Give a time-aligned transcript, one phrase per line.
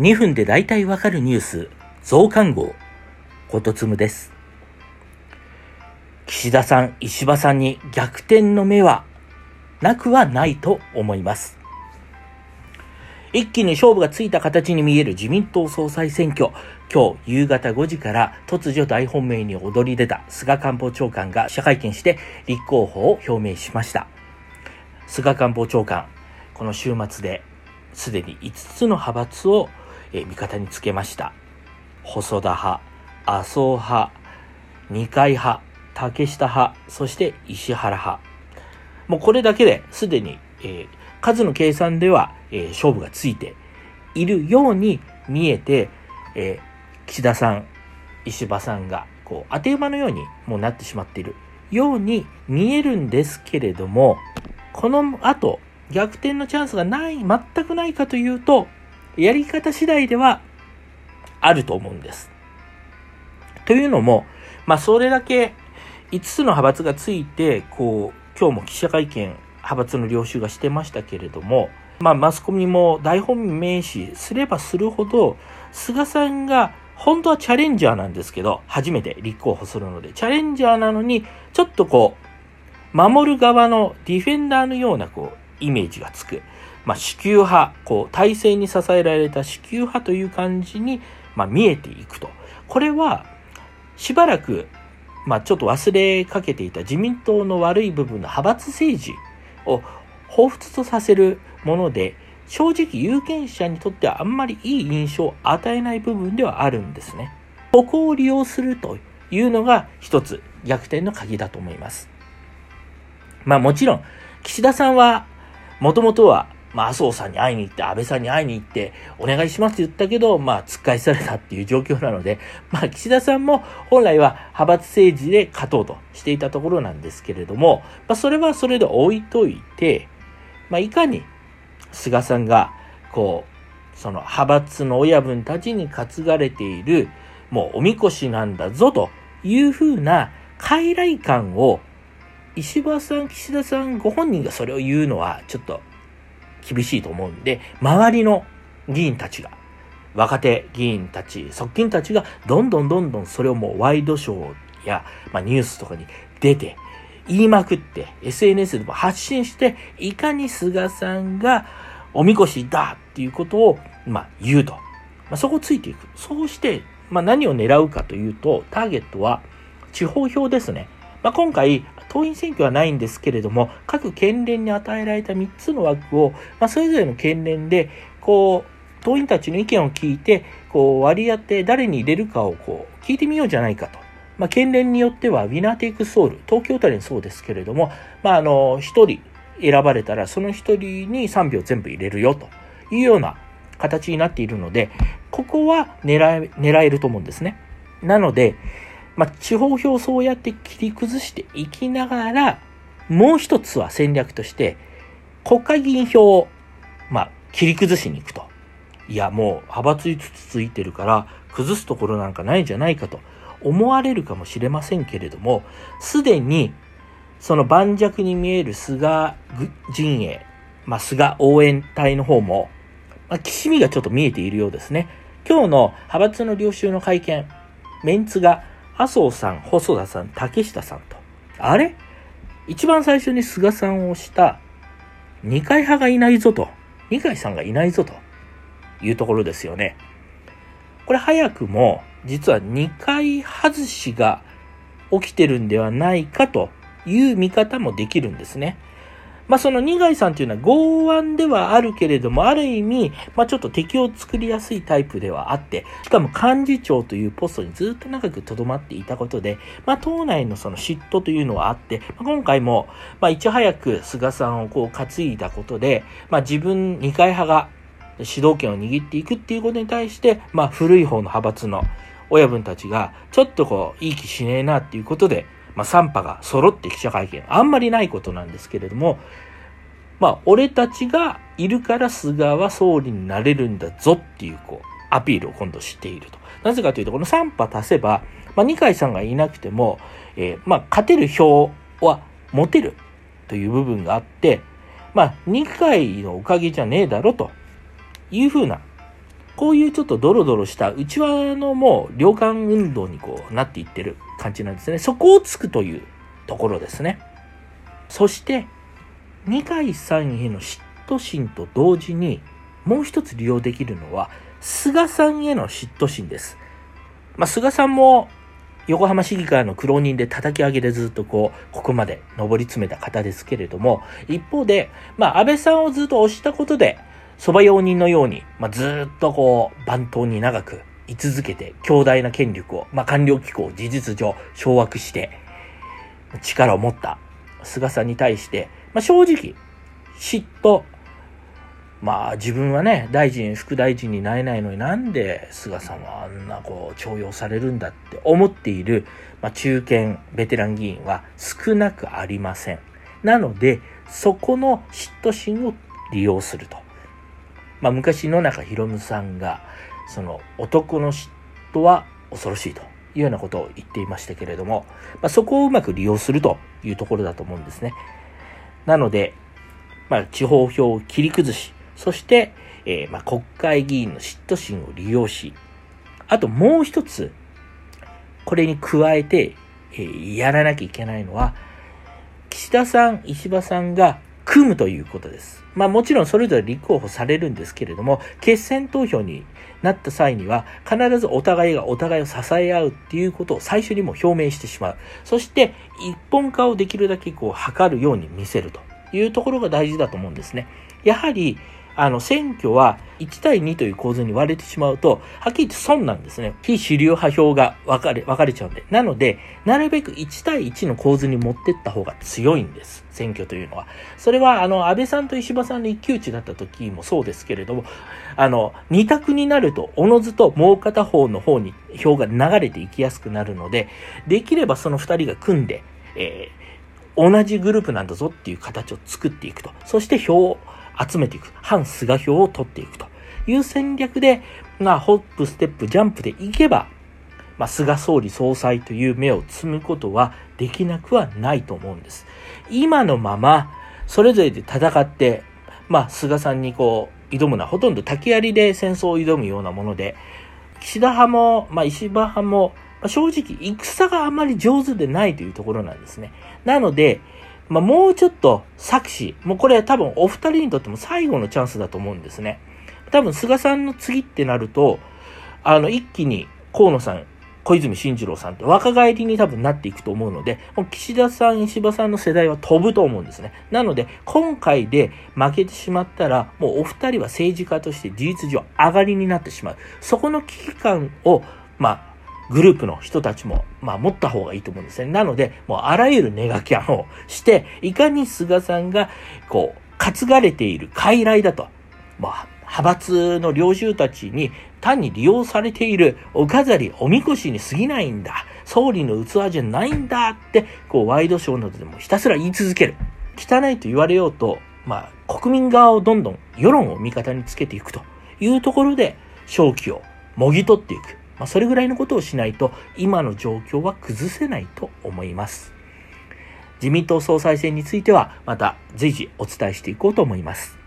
[0.00, 1.70] 2分で大体わかるニュース、
[2.04, 2.72] 増刊号、
[3.48, 4.32] ことつむです。
[6.26, 9.02] 岸田さん、石破さんに逆転の目は
[9.80, 11.58] なくはないと思います。
[13.32, 16.50] 一気に勝負がついた形に見える自民党総裁選挙。
[16.94, 24.06] 今日夕方5時から突如大本命に躍り出た菅官房長官が記者会見して立候補を表明しました。
[25.08, 26.06] 菅官房長官、
[26.54, 27.42] この週末で
[27.94, 29.68] すでに5つの派閥を
[30.12, 31.32] え味方につけました。
[32.02, 32.80] 細田派、
[33.26, 34.12] 麻生派、
[34.90, 35.60] 二階派、
[35.94, 38.20] 竹下派、そして石原派。
[39.08, 40.88] もうこれだけですでに、えー
[41.20, 43.54] 数の計算では、えー勝負がついて
[44.14, 45.88] いるように見えて、
[46.34, 47.66] えー岸田さん、
[48.24, 51.34] 石破さんがこう当て馬のようにもうなってしまっている
[51.70, 54.18] ように見えるんですけれども、
[54.72, 55.58] この後
[55.90, 58.68] 逆転のチャンスがない、全くないかというと、
[59.18, 60.40] やり方次第では
[61.40, 62.30] あると思うんです。
[63.66, 64.24] というのも、
[64.66, 65.54] まあそれだけ
[66.12, 75.36] 5つの派閥がついて、こう、今日も記者会見、派閥の領収がしてましたけれども、まあマスコミも大本命視すればするほど、
[75.72, 82.16] 菅さんが本当はチャレンジャーなんですけど、初めて立候補するので、チャレンジャーなのに、ちょっとこ
[82.94, 86.42] う、守る側のディフェンダーのようなこう、イメージがつく。
[86.88, 91.02] まあ、支給派、こう、体制に支えられた支給派という感じに、
[91.36, 92.30] まあ、見えていくと。
[92.66, 93.26] これは、
[93.98, 94.68] しばらく、
[95.26, 99.12] まあ、ちょっと忘れかけていた自民党の悪い部分の派閥政治
[99.66, 99.82] を
[100.30, 102.14] 彷彿とさせるもので、
[102.46, 107.30] 正直有権者にとってはあんまりいい印象を与えない部分ではあるんですね。
[107.70, 108.96] ここを利用すると
[109.30, 112.08] いうのが一つ逆転の鍵だと思います。
[113.44, 114.04] まあもちろん、
[114.42, 115.26] 岸田さんは、
[115.80, 122.38] もともとは、まあ麻生さんに会いに行って、安倍さんに会いに行って、お願いしますって言ったけど、まあ突っ返されたっていう状況なので、
[122.70, 130.08] まあ岸田さんも本来は派閥政治で勝とうとしていたところなんですけれども、まあそれはそれで置いといて、
[130.68, 131.22] まあいかに
[131.92, 132.72] 菅さんが、
[133.12, 137.08] こう、その派閥の親分たちに担がれている、
[137.50, 139.10] もうおみこしなんだぞと
[139.42, 141.80] いうふうな傀儡感を、
[142.54, 145.80] 石破さん、岸田さんご本人がそれを言うのはちょっと
[146.68, 148.44] 厳しいと思うんで、周りの
[148.88, 149.50] 議員たちが、
[150.14, 156.06] 若手議員たち、側近たちが、どんどんどんどんそれをもうワイドショーや、まあ、ニュースとかに
[156.40, 156.76] 出て、
[157.28, 161.66] 言いまくって、SNS でも発信して、いかに菅さんが
[162.14, 164.72] おみこしだっていうことを、まあ、言うと。
[164.72, 164.80] ま
[165.32, 166.08] あ、そこついていく。
[166.16, 169.42] そうして、まあ、何を狙うかというと、ターゲットは
[169.92, 170.88] 地方票ですね。
[171.22, 176.30] まあ、今回、党員選挙はないんですけれども、各県連に与えられた3つの枠を、
[176.60, 183.98] まあ、それぞれの県連で、こう、党員たちの意見を聞いて、こう、割り当て、誰に入れるかをこう、聞いてみようじゃないかと。
[184.38, 187.90] まあ、県連によっては、ウィナーテイクソウル、東京都連そうですけれども、
[188.22, 189.20] まあ、あの、一人
[189.60, 192.48] 選ばれたら、その一人に3票全部入れるよと
[192.90, 193.36] いうような
[193.78, 194.90] 形になっているので、
[195.30, 197.56] ここは狙え、狙えると思うんですね。
[198.02, 198.54] なので、
[199.18, 202.60] まあ、地方票をそうやって切り崩していきながら、
[203.08, 204.76] もう一つは戦略として、
[205.44, 206.46] 国会議員票を、
[207.10, 208.46] まあ、切り崩しに行くと。
[209.08, 213.18] いや、もう派閥5つついてるから、崩すところなんかないんじゃないかと
[213.60, 215.64] 思われるかもしれませんけれども、
[215.98, 216.72] すでに、
[217.40, 219.34] その盤石に見える菅
[219.96, 220.46] 陣営、
[220.86, 222.70] まあ、菅応援隊の方も、
[223.28, 225.08] まあ、きしみがちょっと見えているようですね。
[225.44, 227.48] 今日の派閥の領収の会見、
[228.04, 228.62] メンツが
[228.98, 231.16] 麻生さん、細田さん、竹下さんと。
[231.58, 231.94] あれ？
[232.66, 234.58] 一番最初に菅さんをした
[235.44, 236.68] 二階派がいないぞと。
[237.08, 238.12] 二階さんがいないぞと
[239.00, 239.96] いうところですよね。
[241.06, 244.42] これ早くも実は二階外しが
[245.10, 246.68] 起きてるんではないかと
[247.06, 248.76] いう見方もできるんですね。
[249.48, 262.88] まあその二階さんというのは剛腕ではあるけれども、ある意味、まあちょっと敵を作りやすいタイプではあって、しかも幹事長というポストにずっと長く留まっていたことで、まあ党内のその嫉妬というのはあって、まあ、今回も、
[263.20, 267.68] まあいち早く菅さんをこう担いだことで、まあ自分二階派が
[268.22, 271.84] 主導権を握っていくっていうことに対して、まあ古い方の派閥の
[272.30, 277.44] 親分たちが、ちょっとこう、いい気しねえなっていうことで、まあ、3派が揃って記者会見。
[277.48, 279.18] あんまりないことなんですけれども、
[280.20, 286.38] まあ、俺たちがいるから菅は総理になれるんだぞっていう、こう、アピールを今度していると。
[286.64, 288.22] なぜかというと、この3派足せば、
[288.56, 289.98] まあ、二階さんがいなくても、
[290.36, 291.70] えー、まあ、勝てる票
[292.00, 292.20] は
[292.52, 292.94] 持てる
[293.46, 294.60] という部分があって、
[295.14, 297.50] まあ、二階のおかげじゃねえだろと
[298.30, 298.80] いうふうな
[299.58, 304.98] こういうちょっとドロドロした内輪のもう量感運動にこうなっていってる感じなんですね。
[304.98, 306.02] そこをつくという
[306.46, 307.20] ところですね。
[308.08, 308.66] そして、
[309.46, 312.40] 二階さんへの嫉妬心と同時に
[312.84, 314.30] もう一つ利用できるのは、
[314.60, 316.56] 菅さんへの嫉妬心です。
[317.36, 318.28] まあ、菅さんも
[318.86, 326.98] 横浜市議会の苦労人で叩き上げでずっとこう、ここまで上り詰めた方ですけれども、一方で、まあ、安倍さんをずっと押したことで、
[327.38, 335.30] 蕎麦用人のように、まあ、ずっとこう、番頭に長く居続けて、強大な権力を、まあ、官僚機構を事実上掌握して、
[336.42, 337.18] 力を持った
[337.62, 339.54] 菅さんに対して、まあ、正直、
[340.18, 340.82] 嫉妬、
[342.00, 349.04] まあ自分はね、大臣、副大臣になれないのになんで菅さんはあんなこう重用されるんだって思っている、
[349.42, 352.78] まあ、中堅ベテラン議員は少なくありません。
[353.22, 355.74] なので、そこの嫉妬心を
[356.12, 356.87] 利用すると。
[357.80, 359.62] まあ昔野中博文さんが、
[360.08, 361.28] その男の嫉
[361.72, 362.82] 妬は恐ろしいと
[363.14, 364.86] いうようなことを言っていましたけれども、
[365.22, 367.92] まあ、そこをうまく利用するというところだと思うんですね。
[368.86, 369.34] なので、
[370.08, 372.52] まあ地方票を切り崩し、そして、
[372.86, 375.52] えー、まあ、国会議員の嫉妬心を利用し、
[376.26, 377.32] あともう一つ、
[378.44, 379.56] これに加えて、
[379.92, 381.54] えー、やらなきゃいけないのは、
[382.48, 385.62] 岸田さん、石破さんが組むということです。
[385.74, 389.44] まあもちろんそれぞれ立候補されるんですけれども、決選投票に
[389.82, 394.96] なった際には、必ずお互いがお互いを支え合うっていうことを最初にも表明してしまう。
[395.22, 398.80] そして、一本化をできるだけこう、図るように見せると
[399.12, 400.66] いうところが大事だと思うんですね。
[401.04, 401.58] やはり、
[401.98, 406.54] あの、選挙は1対2という構図に割れてしまうと、はっきり言って損なんですね。
[406.62, 408.84] 非主流派票が分かれ、分かれちゃうんで。
[408.88, 413.04] なので、なるべく1対1の構図に持ってった方が強いんです。
[413.10, 413.88] 選挙というのは。
[414.16, 417.82] それは、あの、安倍さんと石破さんの一騎打ちだった時もそうですけれども、
[418.36, 423.88] あの、2択になると、おのずともう片方の方に票が流れていきやすくなるので、
[424.28, 425.82] できればその2人が組んで、
[426.14, 429.72] えー、同じグループなんだぞっていう形を作っていくと。
[429.84, 430.58] そして票を
[430.98, 431.52] 集めていく。
[431.62, 433.06] 反菅票を取っていくと
[433.46, 434.42] いう戦略で、
[434.78, 436.88] まあ、ホップ、ステップ、ジャンプでいけば、
[437.58, 442.26] まあ、菅総理総裁という目を積むことはできなくはないと思うんです。
[442.70, 443.72] 今のまま、
[444.06, 445.42] それぞれで戦って、
[445.88, 450.16] まあ、菅さんにこう、挑むのはほとんど竹槍で戦争を挑むようなもので、
[450.80, 452.72] 岸田派も、まあ、石破派も、
[453.02, 456.32] ま、正直、戦があまり上手でないというところなんですね。
[456.64, 457.20] なので、
[457.68, 462.60] まあ、もうちょっと作詞、もうこれ多分お二人にとっても最後のチャンスだと思うんですね。
[463.10, 464.98] 多分菅さんの次ってなると、
[465.62, 467.24] あの、一気に河野さん、
[467.64, 473.52] 小泉進次郎さんって若返りに多分なっていくと思うので、もう岸田さん、石破さんの世代は飛ぶと思うんですね。
[473.70, 479.76] なので、今回で負けてしまったら、もうお二人は政治家として事実上上がりになってしまう。
[480.00, 481.42] そこの危機感を、
[481.76, 482.07] まあ、
[482.50, 485.10] グループの人たちも、まあ、持った方がいいと思うんですね。
[485.10, 489.10] なので、もうあらゆるネガキャンをして、いかに菅さんが、
[489.48, 491.68] こう、担がれている傀儡だと。
[492.18, 498.44] まあ、派閥の領袖たちに単に利用されているお飾り、おみこしに過ぎないんだ。
[498.64, 502.94] 総理の器じゃないんだって、こう、ワイドショーなどでもひたすら言い続ける。
[503.36, 508.02] 汚いと言われようと、まあ、国民側をどんどん世論を味方につけていくと
[508.40, 509.16] いうところで、
[509.46, 510.02] 正気を
[510.36, 511.16] もぎ取っていく。
[511.38, 515.72] まあ、それぐらいのことをしないと、今の状況は崩せないと思います。
[516.80, 520.77] 自民党総裁選については、また随時お伝えしていこうと思います。